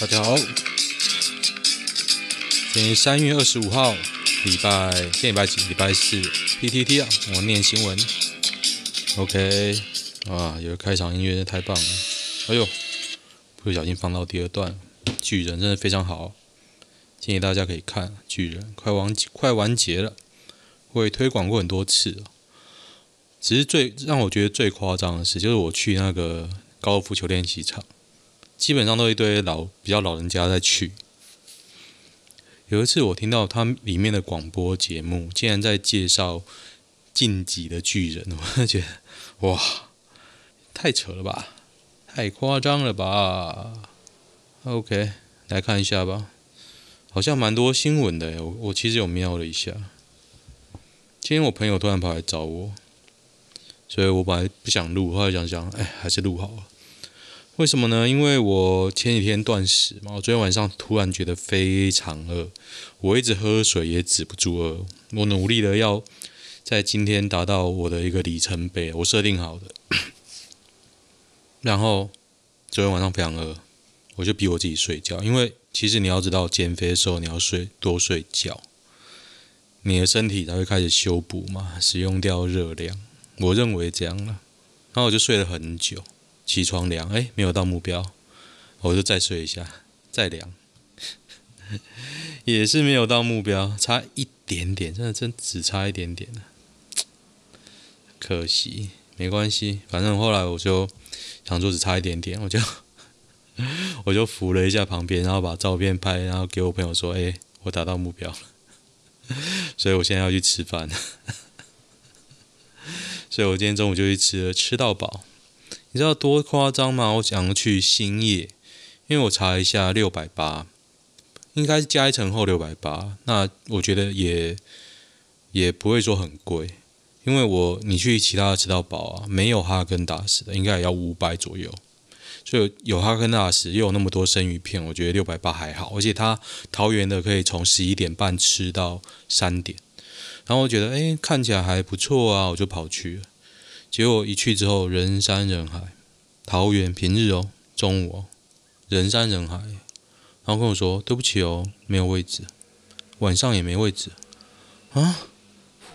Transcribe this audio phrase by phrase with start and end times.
[0.00, 0.36] 大家好，
[2.72, 3.96] 今天三月二十五号，
[4.44, 5.68] 礼拜，今天礼拜几？
[5.68, 7.98] 礼拜四，PTT 啊，我念新闻。
[9.16, 9.76] OK，
[10.30, 11.82] 啊，有个开场音乐，太棒了。
[12.46, 12.68] 哎呦，
[13.64, 14.78] 不小心放到第二段，
[15.20, 16.32] 巨人真的非常好，
[17.18, 18.16] 建议大家可以看。
[18.28, 20.14] 巨人快完快完结了，
[20.92, 22.22] 我也推广过很多次了。
[23.40, 26.48] 只是最让我觉得最夸张的事，就是我去那个
[26.80, 27.82] 高尔夫球练习场。
[28.58, 30.92] 基本上都一堆老比较老人家在去。
[32.66, 36.42] 有一次我听到他里面的广播节目，竟然在介绍
[37.14, 38.86] 进击的巨人， 我就觉得
[39.48, 39.58] 哇，
[40.74, 41.48] 太扯了吧，
[42.08, 43.84] 太夸张了吧。
[44.64, 45.12] OK，
[45.46, 46.26] 来看一下吧，
[47.10, 48.42] 好像蛮多新闻的。
[48.44, 49.72] 我我其实有瞄了一下。
[51.20, 52.72] 今天我朋友突然跑来找我，
[53.88, 56.64] 所以我本来不想录，后来想想，哎，还是录好了。
[57.58, 58.08] 为什么呢？
[58.08, 62.52] 因为我前几天断食嘛，我昨天晚上突然觉得非常饿，
[63.00, 66.04] 我一直喝水也止不住饿，我努力的要
[66.62, 69.74] 在今天达到我的一个里程碑，我设定好的。
[71.62, 72.10] 然后
[72.70, 73.56] 昨天晚上非常饿，
[74.14, 78.62] 我就逼我自己睡觉，因为其实你要知道，减肥的时候你要睡多睡觉，
[79.82, 82.96] 你的身体才会开始修补嘛，使用掉热量。
[83.38, 84.38] 我认为这样了，
[84.92, 86.04] 然后我就睡了很久。
[86.48, 88.10] 起床量，哎，没有到目标，
[88.80, 90.54] 我就再睡一下，再量，
[92.46, 96.30] 也是没有到目标，差一点点，真的真只差一点点，
[98.18, 98.88] 可惜，
[99.18, 100.88] 没关系，反正后来我就
[101.46, 102.58] 想说只差一点点，我就
[104.06, 108.38] 我就扶了一下旁边，然后把照片拍，然后给我朋友说，哎，我达到目标了，
[109.76, 110.88] 所以我现在要去吃饭，
[113.28, 115.24] 所以我今天中午就去吃了，吃到饱。
[115.92, 117.12] 你知道多夸张吗？
[117.12, 118.50] 我想去兴业，
[119.06, 120.66] 因为我查一下六百八，
[121.54, 123.16] 应该是加一层后六百八。
[123.24, 124.54] 那我觉得也
[125.52, 126.68] 也不会说很贵，
[127.24, 131.72] 因为我你去其他的吃到饱啊，没有哈根达斯的，应该也要五百左右。
[132.44, 135.92] 所以有哈根达斯又有那么多生鱼片，我觉得六百八还好。
[135.96, 136.38] 而且它
[136.70, 139.78] 桃园的可以从十一点半吃到三点，
[140.46, 143.20] 然后我觉得哎看起来还不错啊，我就跑去。
[143.90, 145.92] 结果一去之后，人山人海。
[146.44, 148.24] 桃园平日哦，中午哦，
[148.88, 149.56] 人山人海。
[150.44, 152.44] 然后跟我说：“对不起哦，没有位置。”
[153.20, 154.12] 晚上也没位置。
[154.92, 155.28] 啊！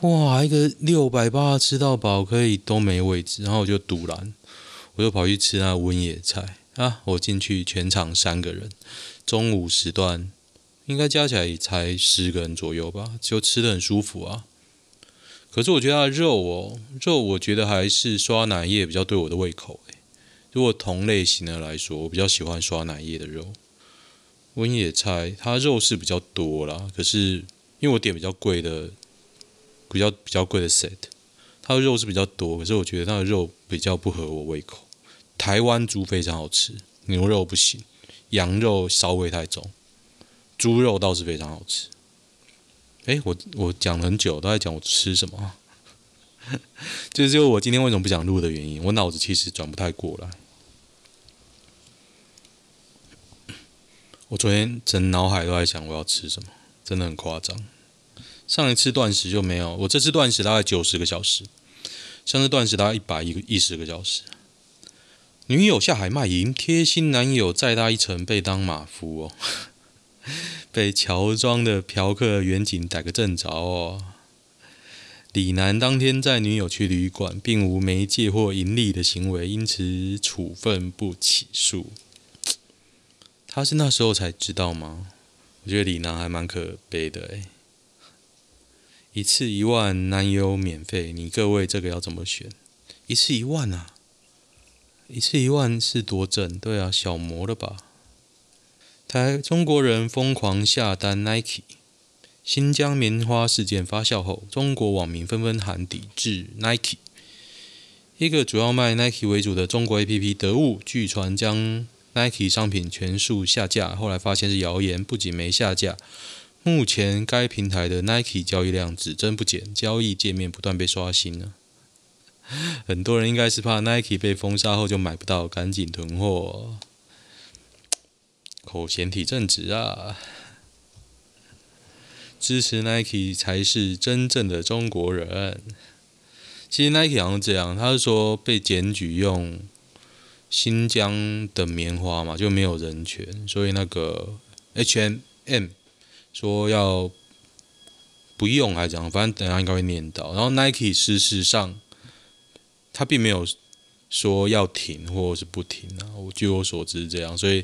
[0.01, 4.33] 哇，一个六百八吃到饱可以都没位置，然后我就赌烂，
[4.95, 7.01] 我就跑去吃那温野菜啊！
[7.05, 8.69] 我进去全场三个人，
[9.25, 10.29] 中午时段
[10.85, 14.43] 应该加起来也才十个人左右吧，就吃的很舒服啊。
[15.53, 19.93] 可是我觉得它的肉哦，肉我觉得还是刷奶叶比较对我的胃口诶。
[20.51, 23.53] 如果同类型的来说，我比较喜欢刷奶叶的肉。
[24.55, 27.43] 温野菜它肉是比较多啦，可是
[27.79, 28.89] 因为我点比较贵的，
[29.91, 30.97] 比较比较贵的 set，
[31.61, 34.87] 它的肉是比较多，可是我觉得它的肉比较不合我胃口。
[35.37, 36.73] 台湾猪非常好吃，
[37.05, 37.83] 牛肉不行，
[38.31, 39.69] 羊肉骚味太重，
[40.57, 41.89] 猪肉倒是非常好吃。
[43.05, 45.53] 哎，我我讲了很久，都在讲我吃什么，
[47.11, 48.81] 就是我今天为什么不想录的原因。
[48.83, 50.29] 我脑子其实转不太过来。
[54.29, 56.49] 我昨天整脑海都在想我要吃什么，
[56.83, 57.63] 真的很夸张。
[58.47, 61.43] 上一次断食就没有，我这次断食大概九十个小时，
[62.25, 64.21] 上次断食大概一百一一十个小时。
[65.47, 69.31] 女友下海卖淫，贴心男友再搭一程被当马夫哦。
[70.71, 74.03] 被乔装的嫖客远景逮个正着哦！
[75.33, 81.87] 李楠当天载女友去旅馆，并无媒介或盈利的行为，因此处分不起诉。
[83.47, 85.07] 他是那时候才知道吗？
[85.63, 87.45] 我觉得李楠还蛮可悲的诶。
[89.13, 92.49] 一次一万，男友免费，你各位这个要怎么选？
[93.07, 93.93] 一次一万啊？
[95.07, 96.57] 一次一万是多挣？
[96.57, 97.77] 对啊，小魔了吧？
[99.13, 101.61] 台中国人疯狂下单 Nike，
[102.43, 106.97] 新疆棉花事件发酵后，中国网民纷纷喊抵制 Nike。
[108.17, 115.95] 一个主要卖 Nike 为主的中国 APP 得物，据传将 Nike 商品全数下架，后来发现是谣言，不仅没下架，
[116.63, 121.53] 目前该平台的 Nike 交易量只增不减，交易界面不断被刷新了。
[122.87, 126.79] 很多人应该是怕 Nike 被封杀后就买不到，赶紧囤货。
[128.65, 130.17] 口嫌体正直啊！
[132.39, 135.61] 支持 Nike 才是真正的中国人。
[136.69, 139.59] 其实 Nike 好像这样，他是说被检举用
[140.49, 144.39] 新疆的棉花嘛，就没有人权，所以那个
[144.73, 145.67] H&M
[146.33, 147.11] 说要
[148.35, 150.33] 不用还是怎样，反正等下应该会念到。
[150.33, 151.79] 然后 Nike 事实上
[152.91, 153.47] 他并没有
[154.09, 157.63] 说要停或者是不停啊，我据我所知是这样，所以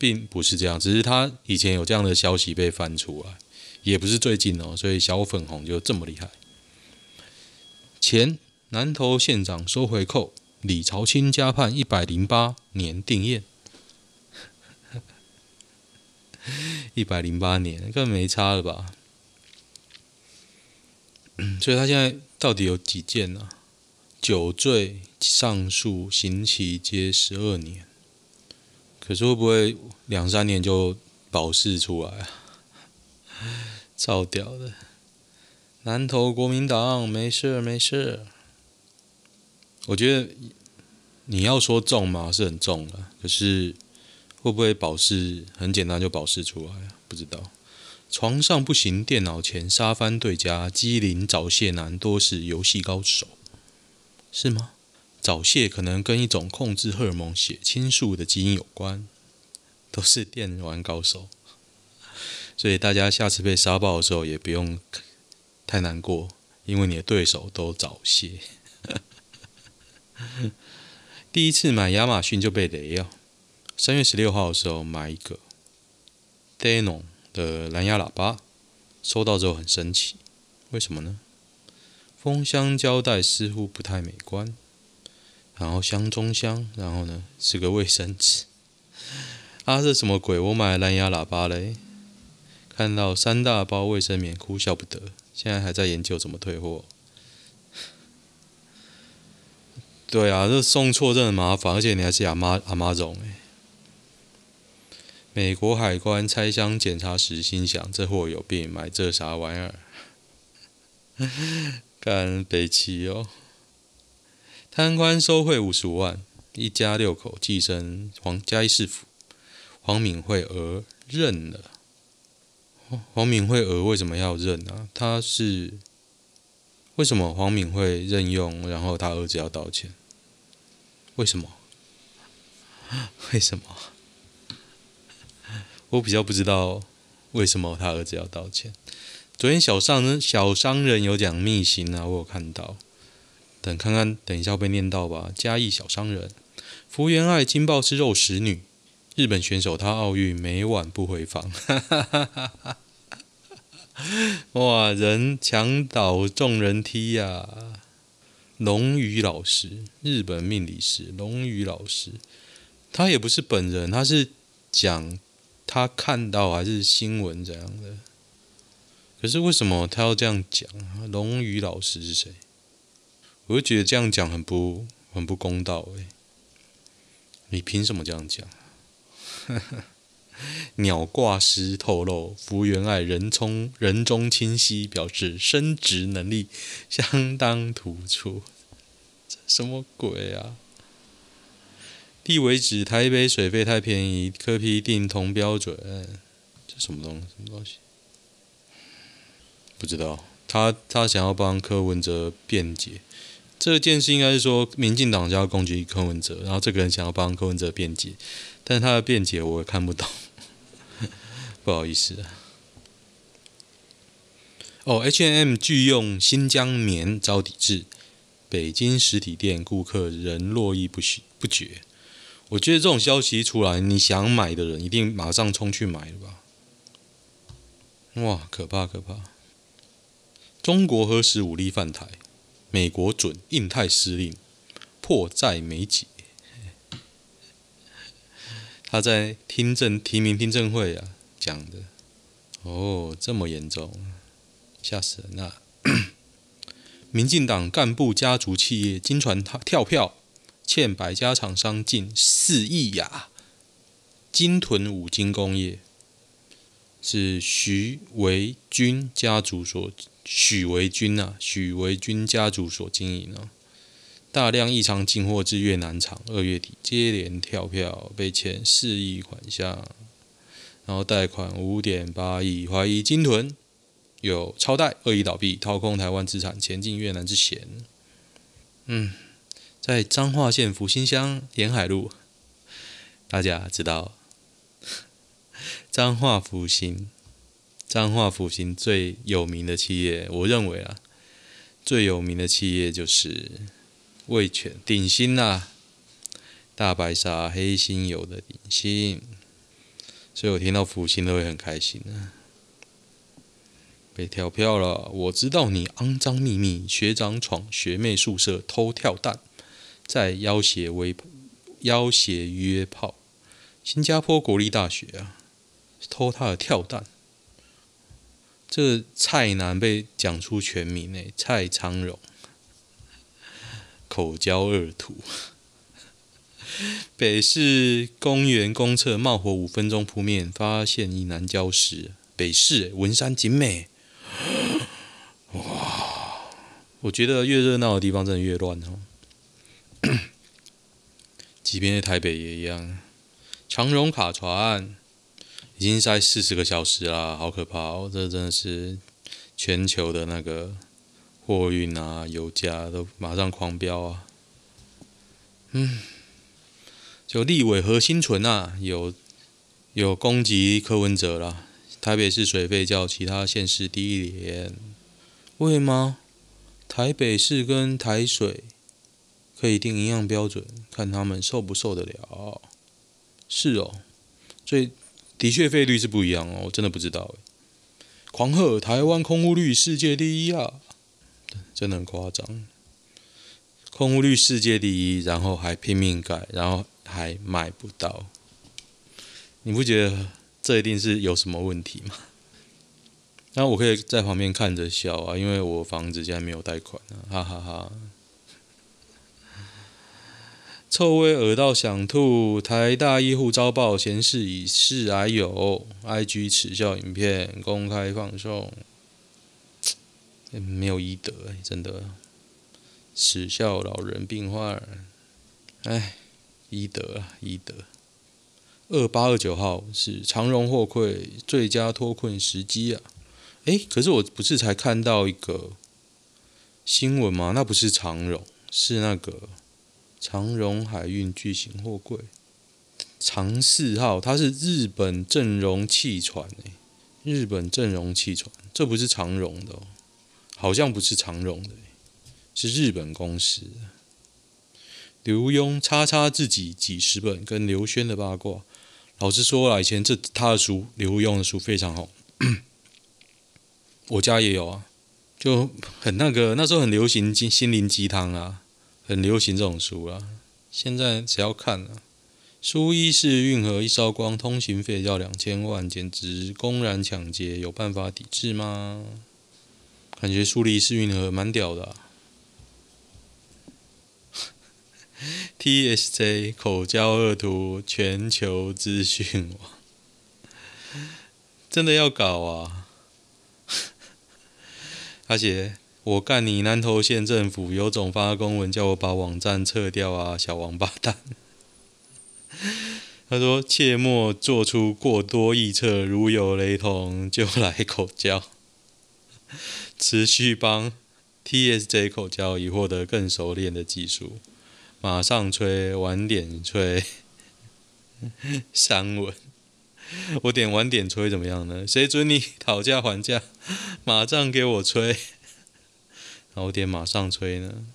[0.00, 3.36] 并不是这样，只是他以前有这样的消息被翻出来，
[3.82, 6.30] 也不是最近哦，所以小粉红就这么厉害。
[8.00, 8.38] 前
[8.70, 10.32] 南投县长收回扣，
[10.62, 13.42] 李朝清加判一百零八年定谳，
[16.94, 18.94] 一百零八年根本没差了吧？
[21.60, 23.60] 所以他现在到底有几件呢、啊？
[24.22, 27.86] 酒醉上诉刑期皆十二年，
[29.00, 29.76] 可是会不会
[30.06, 30.96] 两三年就
[31.30, 32.28] 保释出来啊？
[33.96, 34.72] 超屌的！
[35.82, 38.26] 南投国民党没事没事。
[39.86, 40.28] 我觉得
[41.24, 43.74] 你要说重嘛，是很重的，可是
[44.42, 45.44] 会不会保释？
[45.56, 46.88] 很简单就保释出来啊？
[47.08, 47.50] 不知道。
[48.10, 53.26] 床上不行，电脑前沙翻对家，机灵早泄男多是游戏高手。
[54.32, 54.72] 是吗？
[55.20, 59.06] 早泄可能跟一种控制荷尔蒙血清素的基因有关，
[59.90, 61.28] 都是电玩高手，
[62.56, 64.78] 所以大家下次被杀爆的时候也不用
[65.66, 66.28] 太难过，
[66.64, 68.40] 因为你的对手都早泄。
[71.32, 73.08] 第一次买亚马逊就被雷了，
[73.76, 75.38] 三月十六号的时候买一个。
[76.58, 78.38] Denon 的蓝牙喇叭，
[79.02, 80.16] 收到之后很生气，
[80.72, 81.18] 为什么呢？
[82.22, 84.54] 封箱胶带似乎不太美观，
[85.60, 88.46] 然后箱中箱，然后呢是个卫生纸。
[89.66, 90.38] 啊，这什么鬼？
[90.38, 91.76] 我买蓝牙喇叭嘞，
[92.74, 95.00] 看到三大包卫生棉，哭笑不得。
[95.34, 96.84] 现在还在研究怎么退货。
[100.10, 103.36] 对啊，这送错真的麻烦，而且你还是亚马亚马总哎。
[105.32, 109.74] 美国海关拆箱检查时，心想这货有病，买这啥玩意儿？
[112.00, 113.28] 干北齐哦，
[114.72, 116.22] 贪官收贿五十五万，
[116.54, 119.04] 一家六口寄生黄嘉义市府，
[119.82, 121.72] 黄敏惠儿认了。
[123.12, 124.88] 黄敏惠儿为什么要认呢、啊？
[124.94, 125.74] 他是
[126.94, 129.92] 为什么黄敏惠任用，然后他儿子要道歉？
[131.16, 131.48] 为什么？
[133.32, 133.64] 为什么？
[135.90, 136.80] 我比较不知道
[137.32, 138.72] 为什么他儿子要道歉。
[139.36, 142.76] 昨天小商人小商人有讲秘辛啊，我有看到。
[143.62, 145.30] 等看看，等一下被念到吧。
[145.34, 146.30] 嘉义小商人，
[146.88, 148.62] 福原爱金爆是肉食女，
[149.14, 151.52] 日本选手她奥运每晚不回房。
[154.52, 157.46] 哇，人墙倒众人踢呀、
[158.56, 162.12] 龙宇老师，日本命理师龙宇老师，
[162.90, 164.30] 他也不是本人，他是
[164.72, 165.18] 讲
[165.66, 167.98] 他看到还是新闻这样的。
[169.20, 170.66] 可是为什么他要这样讲？
[171.10, 172.32] 龙宇老师是谁？
[173.50, 176.06] 我就觉得这样讲很不很不公道诶。
[177.48, 178.48] 你凭什么这样讲？
[180.76, 186.46] 鸟挂师透露，福原爱人中人中清晰，表示生殖能力
[186.88, 188.44] 相当突出。
[189.28, 190.54] 这什么鬼啊？
[192.22, 195.76] 地为止，台北水费太便宜，柯 P 定同标准。
[196.68, 197.26] 这什么东西？
[197.26, 197.78] 什么东西？
[199.76, 203.00] 不知道，他他想要帮柯文哲辩解，
[203.60, 208.14] 这件事应该是说民进党就要攻击柯文哲，然后这个人想要帮柯文哲辩解，
[208.64, 210.08] 但是他的辩解我也看不懂，
[211.62, 212.24] 不好意思。
[214.84, 217.84] 哦，H&M 拒用新疆棉遭抵制，
[218.48, 221.82] 北京实体店顾客仍络绎不绝不绝。
[222.48, 226.40] 我觉得这种消息出来，你想买的人一定马上冲去买了吧？
[228.22, 229.16] 哇，可怕可怕！
[230.62, 232.08] 中国何时武力犯台？
[232.70, 234.36] 美国准印太司令
[235.00, 236.06] 迫在眉睫。
[238.84, 241.84] 他在听证提名听证会啊讲的。
[242.62, 243.92] 哦，这么严重，
[244.82, 245.62] 吓死人了！
[247.10, 250.16] 民进党干部家族企业金传跳票，
[250.66, 253.28] 欠百家厂商近四亿呀。
[254.30, 255.78] 金屯五金工业
[257.00, 259.90] 是徐维军家族所。
[260.24, 263.48] 许维军啊，许维军家族所经营哦，
[264.30, 269.84] 大量异常进货至越南厂，二月底接连跳票，被欠四亿款项，
[270.86, 273.56] 然后贷款五点八亿，怀疑金屯
[274.20, 277.66] 有超贷，恶意倒闭，掏空台湾资产，前进越南之嫌。
[278.86, 279.12] 嗯，
[279.80, 282.12] 在彰化县福兴乡沿海路
[283.28, 284.14] 大家知道，
[285.90, 287.08] 彰化福兴，
[287.90, 290.94] 彰化复兴最有名的企业，我认为啊，
[291.84, 293.50] 最有名的企业就是
[294.26, 295.70] 味全鼎新啦，
[296.76, 299.20] 大白鲨黑心油的鼎新，
[300.32, 302.30] 所以我听到复兴都会很开心啊。
[304.14, 309.40] 被跳票了，我知道你肮脏秘密，学长闯学妹宿舍偷跳蛋，
[310.06, 311.16] 在要挟微
[311.80, 313.16] 要挟约炮。
[313.82, 315.36] 新加坡国立大学啊，
[316.08, 317.04] 偷他的跳蛋。
[318.70, 322.16] 这个蔡男被讲出全名诶，蔡昌荣，
[324.06, 325.16] 口交二图。
[327.16, 332.12] 北市公园公厕冒火五分钟扑灭，发现一男焦尸。
[332.36, 333.88] 北市文山景美，
[335.52, 336.48] 哇！
[337.00, 339.00] 我觉得越热闹的地方真的越乱哦。
[341.64, 342.98] 即便在台北也一样。
[343.68, 344.96] 长荣卡船
[345.80, 348.10] 已经塞四十个小时啦，好可怕哦！
[348.12, 348.98] 这真的是
[349.56, 350.76] 全球的那个
[351.46, 354.26] 货运啊，油价都马上狂飙啊！
[355.70, 356.02] 嗯，
[357.26, 359.14] 就立委何新纯啊，有
[359.94, 361.66] 有攻击柯文哲啦。
[361.98, 364.74] 台北市水费较其他县市低一点，
[365.56, 366.18] 为吗？
[366.88, 368.64] 台北市跟台水
[369.58, 372.60] 可以定一样标准，看他们受不受得了。
[373.48, 374.02] 是哦，
[374.66, 374.90] 最
[375.40, 377.34] 的确费率是不一样哦，我真的不知道。
[378.30, 380.74] 狂贺台湾空屋率世界第一啊，
[381.74, 382.66] 真的很夸张。
[383.90, 388.26] 空屋率世界第一，然后还拼命改，然后还买不到，
[389.62, 390.28] 你不觉得
[390.60, 392.14] 这一定是有什么问题吗？
[393.54, 397.92] 那我可以在旁边看着笑啊，因为我房子现在没有贷款啊，哈哈哈哈。
[400.90, 408.72] 臭味恶到想吐，台大医护遭爆，嫌室以示癌友，IG 耻笑影片公开放送，
[410.50, 412.06] 没有医德哎，真的，
[413.14, 414.82] 耻笑老人病患，
[415.84, 416.16] 哎，
[416.70, 417.72] 医德啊，医德。
[418.88, 423.00] 二八二九号是长荣货柜最佳脱困时机啊，
[423.66, 425.70] 哎，可是我不是才看到一个
[426.84, 427.52] 新闻吗？
[427.54, 429.48] 那不是长荣，是那个。
[430.20, 432.18] 长荣海运巨型货柜。
[433.18, 436.72] 长四号，它是日本正荣汽船诶，
[437.24, 439.82] 日本正荣汽船，这不是长荣的哦，
[440.56, 441.70] 好像不是长荣的，
[442.54, 443.62] 是日本公司。
[445.22, 448.62] 刘墉叉叉自己几十本跟刘轩的八卦，
[449.18, 452.08] 老实说啊，以前这他的书，刘墉的书非常好，
[454.08, 454.86] 我家也有啊，
[455.38, 455.68] 就
[456.00, 458.62] 很那个，那时候很流行心心灵鸡汤啊。
[459.10, 460.28] 很流行这种书啊，
[460.70, 462.00] 现在谁要看呢？
[462.62, 469.04] 苏伊士运河一烧光，通行费要两千万，简直公然抢劫，有办法抵制吗？
[470.20, 471.96] 感觉苏黎世运河蛮屌的啊。
[475.58, 479.70] TSJ 口交恶徒，全球资讯网，
[481.68, 482.86] 真的要搞啊！
[485.26, 485.79] 而且。
[486.02, 491.18] 我干你南投县政府有种发公文叫我把网站撤掉啊，小王八蛋！
[493.28, 498.42] 他说：“切莫做出过多臆测，如有雷同就来口交。”
[499.98, 500.92] 持续帮
[501.44, 504.40] TSJ 口交以获得更熟练的技术，
[505.00, 507.04] 马上吹，晚点吹，
[508.72, 509.32] 三文。
[510.44, 511.86] 我点晚点吹怎么样呢？
[511.86, 513.42] 谁准你讨价还价？
[514.02, 515.16] 马上给我吹！
[516.54, 517.86] 然后点马上吹呢？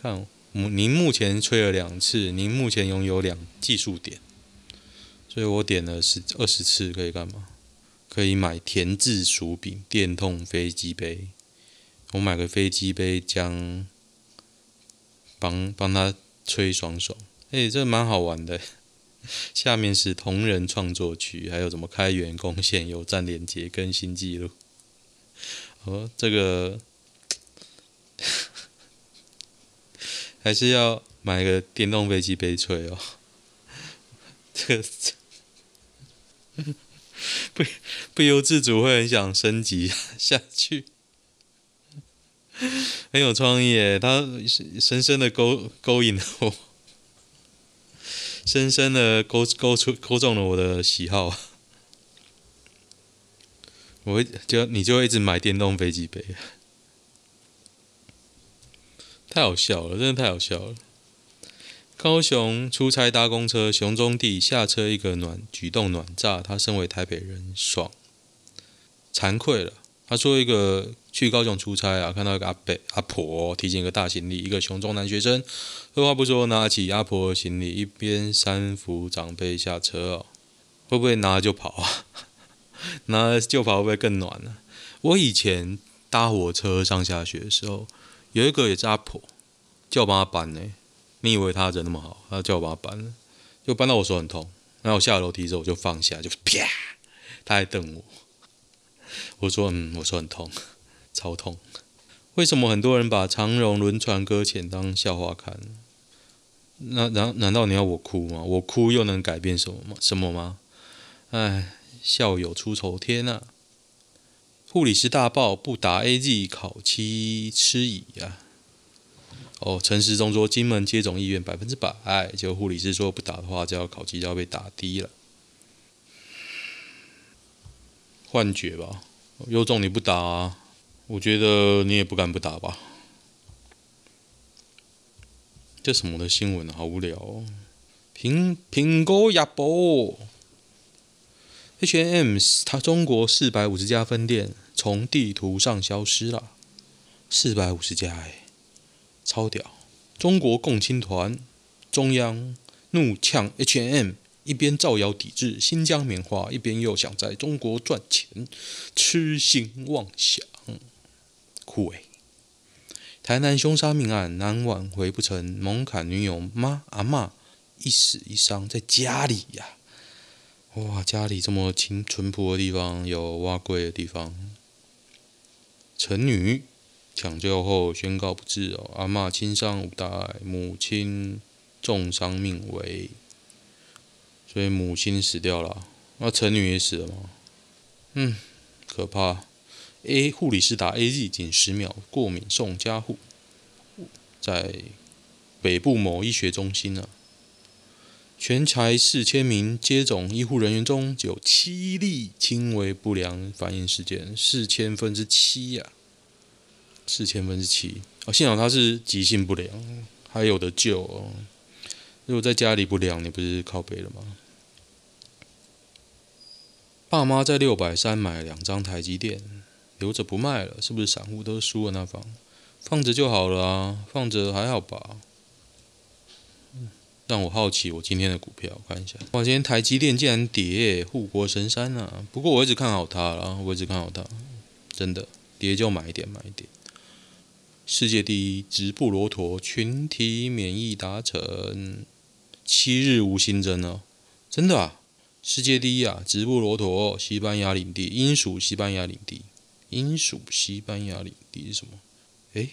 [0.00, 4.20] 看，您目前吹了两次，您目前拥有两技术点，
[5.28, 7.46] 所以我点了十二十次可以干嘛？
[8.08, 11.28] 可以买田字薯饼、电动飞机杯。
[12.12, 13.86] 我买个飞机杯将
[15.38, 17.16] 帮帮他吹爽爽。
[17.52, 18.60] 哎，这蛮好玩的。
[19.54, 24.50] 下面是同人创作区，还有什么开源贡献、有站连接、更新记录。
[25.84, 26.80] 哦，这个。
[30.42, 32.98] 还是要买个电动飞机杯吹哦，
[34.52, 34.84] 这个
[37.54, 37.64] 不
[38.14, 40.84] 不由自主会很想升级下去，
[43.12, 44.26] 很有创意耶，他
[44.80, 46.54] 深深的勾勾引了我，
[48.44, 51.38] 深深的勾勾出勾中了我的喜好，
[54.02, 56.24] 我会就你就会一直买电动飞机杯。
[59.32, 60.74] 太好笑了，真的太好笑了！
[61.96, 67.90] 高雄出差搭公车，熊中弟下车一个暖举动暖炸，他身为台北人爽，
[69.14, 69.72] 惭愧了。
[70.06, 75.42] 他说一个去高雄出差啊，看到一个阿伯阿婆提进一个大行李，一个熊中男学生
[75.94, 80.26] 二话不说拿起阿婆行李，一边搀扶长辈下车哦，
[80.90, 82.04] 会不会拿了就跑啊？
[83.06, 84.58] 拿了就跑会不会更暖呢？
[85.00, 85.78] 我以前
[86.10, 87.86] 搭火车上下学的时候，
[88.32, 89.22] 有一个也是阿婆
[89.88, 90.60] 叫我帮他搬呢。
[91.20, 93.14] 你以为他人那么好，他叫我帮他搬，
[93.66, 94.50] 就搬到我手很痛。
[94.82, 96.66] 然后我下楼梯之后我就放下，就啪，
[97.44, 98.04] 他还瞪我。
[99.40, 100.50] 我说嗯，我说很痛，
[101.12, 101.58] 超痛。
[102.34, 105.60] 为什么很多人把长荣轮船搁浅当笑话看？
[106.78, 108.42] 那难难道你要我哭吗？
[108.42, 109.94] 我哭又能改变什么吗？
[110.00, 110.58] 什么吗？
[111.30, 113.42] 哎，笑有出头天啊！
[114.72, 118.38] 护理师大爆不打 AZ 考期吃乙啊！
[119.58, 125.10] 哦，陈时中说金门接种意愿百分之百，就护理师说不打的话，就要考期就要被打低了。
[128.28, 129.02] 幻觉吧，
[129.46, 130.58] 有种你不打啊？
[131.06, 132.78] 我觉得你也不敢不打吧？
[135.82, 137.44] 这什么的新闻好无聊哦！
[138.16, 140.16] 苹苹果日报
[141.82, 146.52] ，H&M 它中国四百五十家分店从地图上消失了，
[147.28, 148.44] 四百五十家哎。
[149.24, 149.72] 超屌！
[150.16, 151.38] 中国共青团
[151.90, 152.56] 中央
[152.90, 154.12] 怒呛 H&M，
[154.44, 158.46] 一边造谣抵制新疆棉花，一边又想在中国赚钱，
[158.94, 160.46] 痴心妄想，
[161.64, 162.04] 酷欸！
[163.22, 167.30] 台南凶杀命案，男挽回不成，猛砍女友妈阿嬷，
[167.78, 169.76] 一死一伤在家里呀！
[170.74, 174.34] 哇，家里这么清淳朴的地方，有碗粿的地方，
[175.96, 176.62] 陈女。
[177.14, 181.42] 抢救后宣告不治哦，阿嬷轻伤无大碍，母亲
[181.82, 183.10] 重伤命危，
[184.50, 185.86] 所以母亲死掉了，
[186.16, 187.30] 那陈女也死了吗？
[188.14, 188.36] 嗯，
[188.86, 189.44] 可怕。
[190.04, 193.18] A 护理师打 AZ 仅十秒过敏送加护，
[194.40, 194.76] 在
[195.60, 197.08] 北部某医学中心呢、啊，
[198.44, 205.92] 全台四千名接种医护人员中，只有七例轻微不良反应事件，四千分之七呀。
[207.06, 209.70] 四千分之七哦，幸好他是急性不良，
[210.28, 211.30] 还有的救哦。
[212.26, 214.36] 如果在家里不良，你不是靠北了吗？
[217.08, 219.40] 爸妈在六百三买两张台积电，
[220.00, 222.20] 留着不卖了，是不是散户都输了那房？
[222.80, 225.18] 放着就好了啊，放着还好吧。
[227.26, 229.16] 让我好奇我今天的股票我，看一下。
[229.32, 232.26] 哇，今天台积电竟然跌，护国神山啊！
[232.32, 234.24] 不过我一直看好它啦，我一直看好它，
[234.92, 235.26] 真的
[235.58, 236.68] 跌就买一点，买一点。
[237.86, 242.04] 世界第一直布罗陀群体免疫达成，
[242.64, 244.02] 七日无新增哦，
[244.50, 245.00] 真的啊！
[245.42, 249.42] 世界第一啊，直布罗陀，西班牙领地，英属西班牙领地，
[249.90, 251.98] 英属西班牙领地是什么？
[252.52, 252.68] 诶，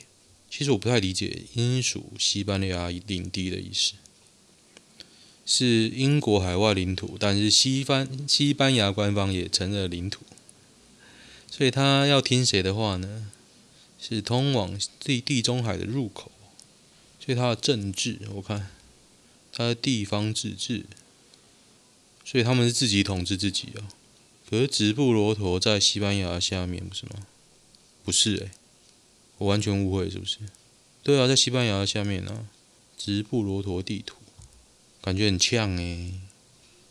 [0.50, 3.94] 其实我不太理解英属西班牙领地的意思，
[5.52, 10.22] 是英国海外领土，但是西方西班牙官方也承认领土，
[11.50, 13.32] 所以他要听谁的话呢？
[14.02, 16.32] 是通往地地中海的入口，
[17.20, 18.70] 所以它的政治，我看
[19.52, 20.86] 它的地方自治，
[22.24, 23.90] 所以他们是自己统治自己啊。
[24.50, 27.28] 可是直布罗陀在西班牙下面，不是吗？
[28.06, 28.52] 不是诶、
[29.40, 30.38] 我完全误会是不是？
[31.04, 32.48] 对啊，在西班牙下面呢、
[32.98, 34.16] 直布罗陀地图
[35.02, 36.14] 感觉很呛诶、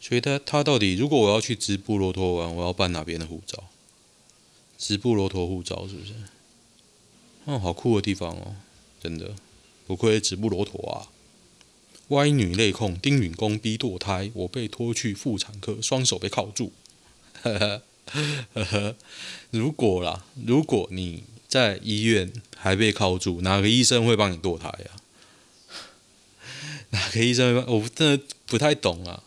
[0.01, 3.65] 所以他他到底，如果我要去直布罗陀玩，我要办哪边的护照？
[4.79, 6.13] 直布罗陀护照是不是？
[7.45, 8.57] 哦，好酷的地方哦，
[9.03, 9.35] 真的，
[9.87, 11.09] 不愧是直布罗陀啊！
[12.09, 16.73] 歪女泪控丁允公逼堕胎，我被拖去妇产科，双手被铐住。
[17.43, 17.83] 呵呵
[18.55, 18.97] 呵呵，
[19.51, 24.91] 如果啦，如果你在医院还被铐住，哪个医生会帮你堕胎呀？
[26.91, 27.65] 哪个医生？
[27.67, 29.23] 我真的不太懂啊。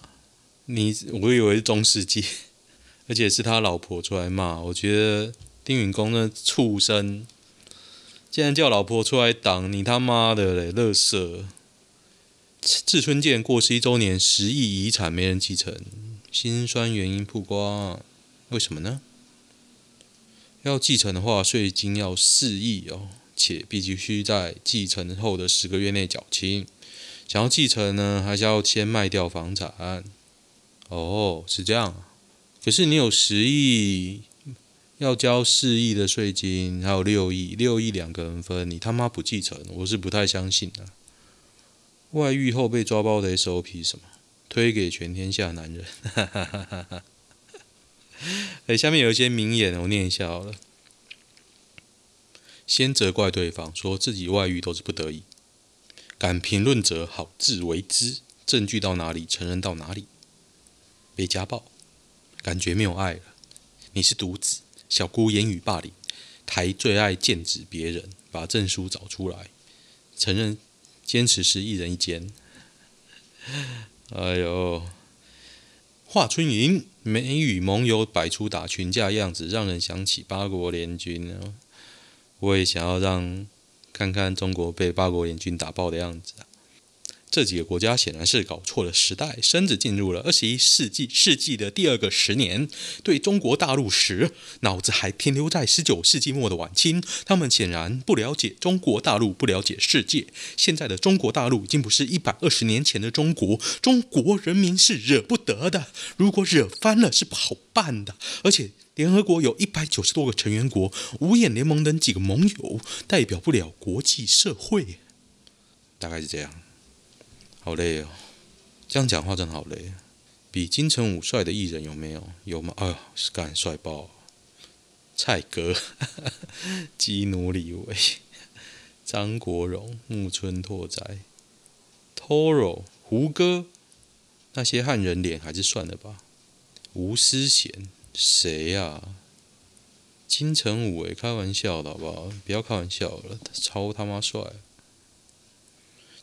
[0.65, 2.23] 你，我以为是中世纪，
[3.07, 7.25] 而且是他老婆出来骂，我觉得丁允恭那畜生。
[8.29, 10.71] 竟然叫老婆出来挡你他妈的嘞！
[10.71, 11.45] 乐色，
[12.61, 15.75] 志春健过世一周年，十亿遗产没人继承，
[16.31, 17.99] 心酸原因曝光，
[18.49, 19.01] 为什么呢？
[20.63, 26.65] 要继承的话，税金要四亿哦，且必须在继承后的十个月内缴清。
[27.31, 30.03] 想要继承呢，还是要先卖掉房产？
[30.89, 32.03] 哦，是这样。
[32.61, 34.23] 可是你有十亿。
[34.97, 40.85] 要交四亿的税金，还有六亿，六亿两个人分，你他妈不继承，我是不太相信的。
[42.11, 44.03] 外遇后被抓包的 SOP 什么？
[44.49, 45.85] 推给全天下男人。
[48.67, 50.53] 哎，下面有一些名言，我念一下好了。
[52.67, 55.23] 先责怪对方，说自己外遇都是不得已。
[56.21, 58.19] 敢评论者，好自为之。
[58.45, 60.05] 证据到哪里，承认到哪里。
[61.15, 61.65] 被家暴，
[62.43, 63.21] 感觉没有爱了。
[63.93, 65.91] 你是独子，小姑言语霸凌，
[66.45, 69.49] 台最爱剑指别人，把证书找出来，
[70.15, 70.59] 承认。
[71.03, 72.31] 坚持是一人一间。
[74.13, 74.83] 哎呦，
[76.05, 81.35] 华春莹美与盟友摆出打群架样子，让人想起八国联军！
[82.37, 83.47] 我也想要让
[83.93, 86.45] 看看中国被八国联军打爆的样子啊！
[87.29, 92.67] 这几个国家显然是搞错了时代，甚至进入了二十一世纪世纪的第二个十年。
[93.03, 97.01] 对中国大陆时，脑子还停留在十九世纪末的晚清。
[97.23, 100.27] 他们显然不了解中国大陆，不了解世界。
[100.57, 105.87] 现在的中国大陆已经不是一百二十年前的中国，中国人民是惹不得的。
[106.17, 108.17] 如果惹翻了，是不好办的。
[108.43, 114.99] 而且联合国有一百九十多个成员国，五眼联盟等几个盟友代表不了国际社会。
[115.97, 116.61] 大概是这样。
[117.61, 118.09] 好累哦，
[118.87, 119.93] 这样讲话真的好累。
[120.51, 122.29] 比金城武帅的艺人有没有？
[122.43, 122.75] 有吗？
[122.77, 124.11] 哎呦，是干帅爆！
[125.15, 125.75] 蔡哥、
[126.99, 127.95] 基努李维、
[129.03, 131.17] 张国荣、木村拓哉、
[132.15, 133.65] Toro、胡歌，
[134.53, 136.19] 那些汉人脸还是算了吧。
[136.93, 139.15] 吴思贤，谁呀、啊？
[140.27, 142.31] 金城武，诶，开玩笑的好不好？
[142.45, 144.53] 不要开玩笑了，超他妈帅。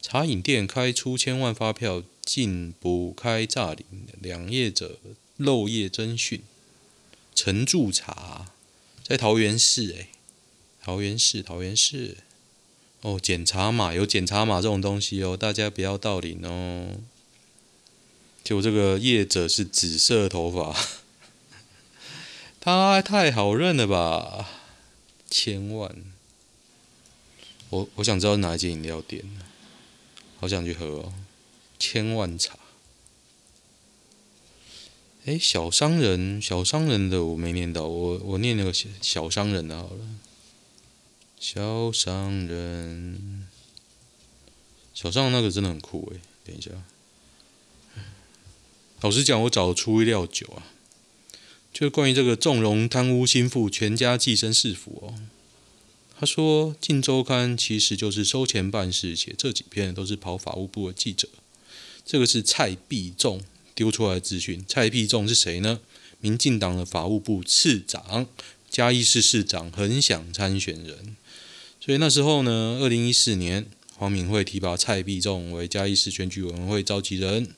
[0.01, 3.85] 茶饮店开出千万发票，禁不开诈领，
[4.21, 4.99] 两业者
[5.37, 6.43] 漏夜侦讯。
[7.35, 8.53] 陈祝茶
[9.05, 10.09] 在桃园市，诶，
[10.81, 12.19] 桃园市，桃园市。
[13.03, 16.97] 哦，检查码有检查码这种东西哦，大家不要盗领哦。
[18.43, 20.75] 就这个业者是紫色头发，
[22.69, 24.49] 他太好认了吧？
[25.31, 25.97] 千万，
[27.71, 29.25] 我我想知道哪一间饮料店。
[30.41, 31.13] 好想去喝哦，
[31.79, 32.57] 千万茶。
[35.27, 40.09] 哎，小商人，小商人的我没念到，我我念那个小小商人的好了。
[41.41, 43.49] 小商人，
[44.95, 46.71] 小商人那个真的很酷哎，等一下。
[49.01, 50.63] 老实讲，我找的出意料酒啊，
[51.73, 55.15] 就关于这个纵容贪污心腹，全家寄生市府哦。
[56.19, 61.29] 他说：“《镜周刊》其实就是收钱办事，写这几篇都是跑法务部的记者。
[62.05, 63.41] 这个是蔡必仲
[63.77, 64.65] 丢出来的资讯。
[64.67, 65.79] 蔡必仲是谁呢？
[66.21, 68.27] 民进党的法务部次长，
[68.69, 71.17] 嘉义市市长，很想参选人。
[71.81, 77.55] 所以那时候呢，二零一四年，黄敏惠提拔蔡必仲为嘉义市选举委员会召集人。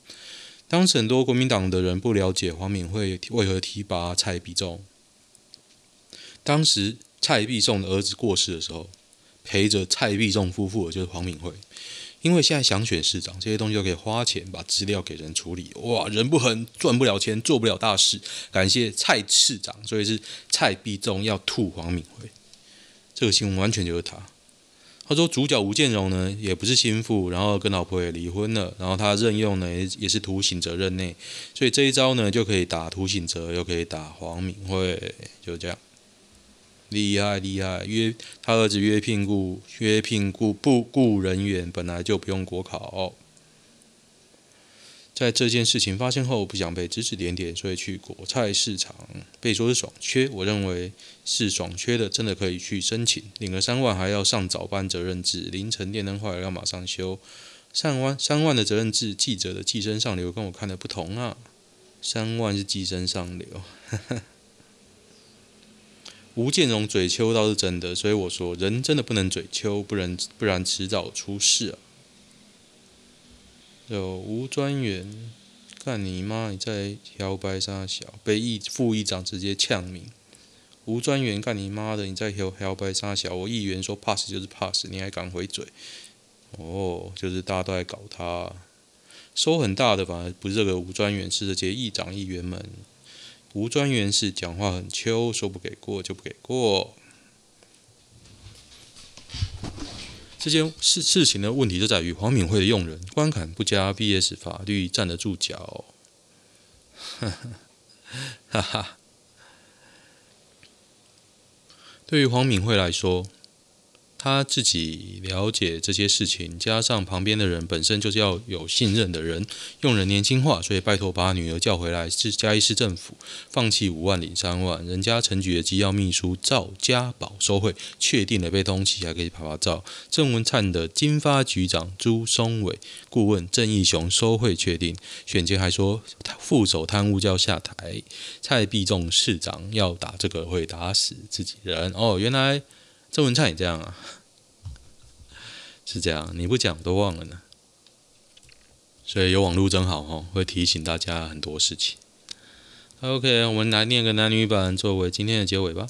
[0.71, 4.81] 当时很多国民党的人不了解黄敏惠为何提拔蔡必仲，
[6.43, 8.89] 当时。”蔡必仲的儿子过世的时候，
[9.43, 11.53] 陪着蔡必仲夫妇的就是黄敏惠。
[12.23, 15.69] 因为现在想选市长，这些东西都可以花钱把资料给人处理。
[15.75, 18.19] 哇，人不狠，赚不了钱，做不了大事。
[18.51, 22.31] 感谢蔡市长，所以是蔡必仲要吐黄敏惠。
[23.13, 24.25] 这个新闻完全就是他。
[25.11, 29.67] 他说主角吴建荣呢，也不是心腹，然后跟老婆也离婚了，然后他任用呢
[29.99, 31.13] 也是涂刑责任内，
[31.53, 35.13] 所以这一招呢就可以打涂醒哲，又可以打黄敏慧，
[35.45, 35.77] 就这样。
[36.87, 43.13] 厉害厉害，约他儿子约聘雇约聘雇不雇人员，本来就不用国考。
[45.21, 48.95] 在这件事情发生后，不想被指指点点，所以去果菜市场
[49.39, 50.27] 被说是爽缺。
[50.29, 57.19] 我认为是爽缺的，真的可以去申请，领了三万还要上早班责任制，凌晨电灯坏了要马上修。
[57.71, 61.37] 三万三万的责任制，记者的寄生上流跟我看的不同啊，
[62.01, 63.47] 三万是寄生上流。
[66.33, 71.77] 吴建荣嘴秋倒是真的，所以我说人真的不能嘴秋，不然不然迟早出事啊！
[73.91, 75.05] 有吴专员，
[75.83, 76.49] 干你妈！
[76.49, 80.05] 你在摇白沙小，被议副议长直接呛名。
[80.85, 82.05] 吴专员干你妈的！
[82.05, 85.65] 你在摇摇摆三小，我议员说 pass 就是 pass，你还敢回嘴？
[86.57, 88.55] 哦，就是大家都在搞他，
[89.35, 92.65] 收很大的吧不是这个吴专员，是这些议长议员们。
[93.51, 96.95] 吴专员是讲话很秋，说不给过就不给过。
[100.43, 105.85] 这件事事情的问题就在于黄敏慧的用人观感不佳，VS 法律站得住脚。
[108.49, 108.97] 哈哈，
[112.07, 113.27] 对于黄敏慧来说，
[114.23, 119.47] 他自己了解这些事情，加上旁边的人本身就是要有信任的人，
[119.79, 122.07] 用人年轻化，所以拜托把女儿叫回来。
[122.07, 123.17] 是嘉义市政府
[123.49, 129.83] 放弃五万领三万，人家陈局的机要秘书赵家宝收贿，确定了被通缉，还可以拍拍照。
[130.11, 132.77] 郑文灿的经发局长朱松伟
[133.09, 136.03] 顾问郑义雄收贿确定，选前还说
[136.37, 138.03] 副手贪污就要下台。
[138.39, 142.61] 蔡必仲市长要打这个会打死自己人哦，原来。
[143.11, 143.97] 郑文灿也这样啊，
[145.85, 147.41] 是这样，你不讲都忘了呢。
[149.05, 151.97] 所以有网络真好哦，会提醒大家很多事情。
[153.01, 155.89] OK，我们来念个男女版作为今天的结尾吧。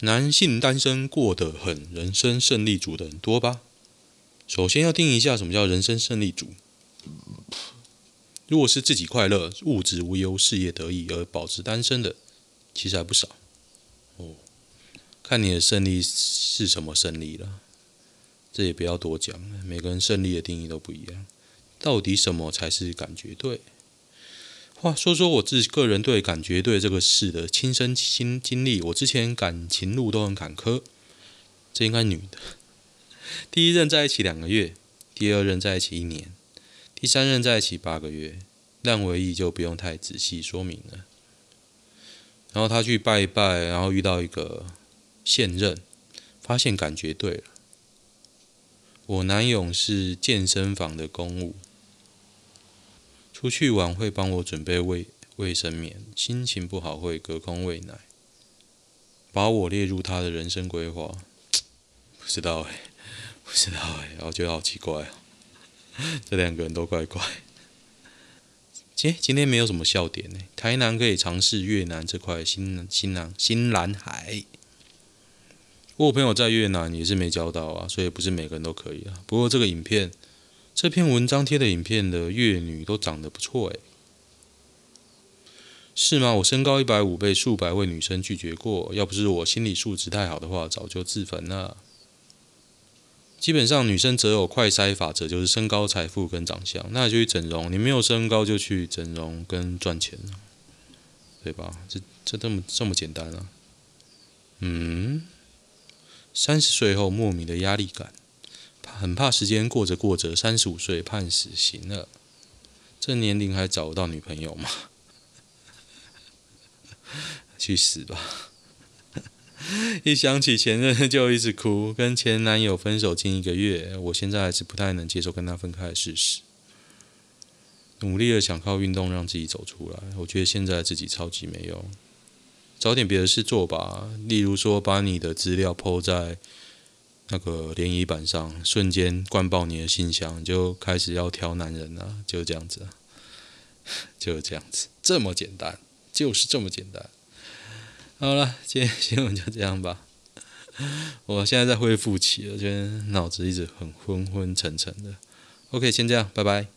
[0.00, 3.62] 男性单身过得很人生胜利组的很多吧？
[4.46, 6.46] 首先要定义一下什么叫人生胜利组。
[8.46, 12.14] 如果是自己快乐、物质无忧、事业得意而保持单身的，
[12.72, 13.30] 其实还不少。
[15.28, 17.58] 看你的胜利是什么胜利了，
[18.52, 21.26] 这也不要多讲，每个人胜利的定义都不一样。
[21.80, 23.60] 到底什么才是感觉对？
[24.76, 30.82] 话说说我自己个人对感觉对这个事的亲身经经历，我之前感情路都很坎坷，
[31.74, 32.38] 这应该女的。
[33.50, 34.74] 第一任在一起两个月，
[35.12, 36.32] 第二任在一起一年，
[36.94, 38.38] 第三任在一起八个月，
[38.80, 41.04] 但唯一就不用太仔细说明了。
[42.52, 44.64] 然后他去拜一拜，然后遇到一个。
[45.26, 45.76] 现任
[46.40, 47.44] 发现感觉对了。
[49.06, 51.56] 我男友是健身房的公务，
[53.32, 57.98] 出去玩会帮我准备卫卫生棉，心情不好会隔空喂奶，
[59.32, 61.18] 把我列入他的人生规划。
[62.18, 62.82] 不知道哎，
[63.44, 65.08] 不知道哎，我觉得好奇怪哦，
[66.30, 67.20] 这两个人都怪怪。
[68.94, 70.38] 今今天没有什么笑点呢。
[70.54, 74.44] 台南可以尝试越南这块新新南新蓝海。
[75.96, 79.14] 我朋友在越南也是没交到啊，所以不是每个人都可以啊。
[79.26, 80.10] 不过这个影片，
[80.74, 83.80] 这篇文章贴的影片的越女都长得不错诶。
[85.94, 86.34] 是吗？
[86.34, 91.78] 我身高一百五，被数百位女生拒绝过，要不是我心理素质太好的话，早就自焚了。
[93.40, 97.72] 基本上女生择偶快筛法则就是身高、财富跟长相，那就去整容。
[97.72, 100.18] 你没有身高就去整容跟赚钱，
[101.42, 101.78] 对吧？
[101.88, 103.46] 这这这么这么简单啊？
[104.58, 105.22] 嗯。
[106.38, 108.12] 三十岁后莫名的压力感，
[108.84, 112.10] 很怕时间过着过着，三十五岁判死刑了。
[113.00, 114.68] 这年龄还找不到女朋友吗？
[117.56, 118.52] 去死吧！
[120.04, 126.42] 一想起前任就一直哭，跟前男友分手近一个月，我现在还是不太能接受跟他分开的事实。
[128.00, 131.90] 努力的想靠运动让自己走出来，我觉得现在自己超级没用。
[132.78, 136.38] 找点别的事做吧，例如说把你的资料抛在
[137.28, 142.86] 那个联谊板上，瞬间灌爆你的信箱，就开始要挑男人了，就这样子，
[144.18, 145.78] 就这样子，这么简单，
[146.12, 147.10] 就是这么简单。
[148.18, 150.02] 好了，今天新闻就这样吧。
[151.24, 155.16] 我现在在恢复期我，觉得脑子一直很昏昏沉沉的。
[155.70, 156.68] OK，先这样，拜拜。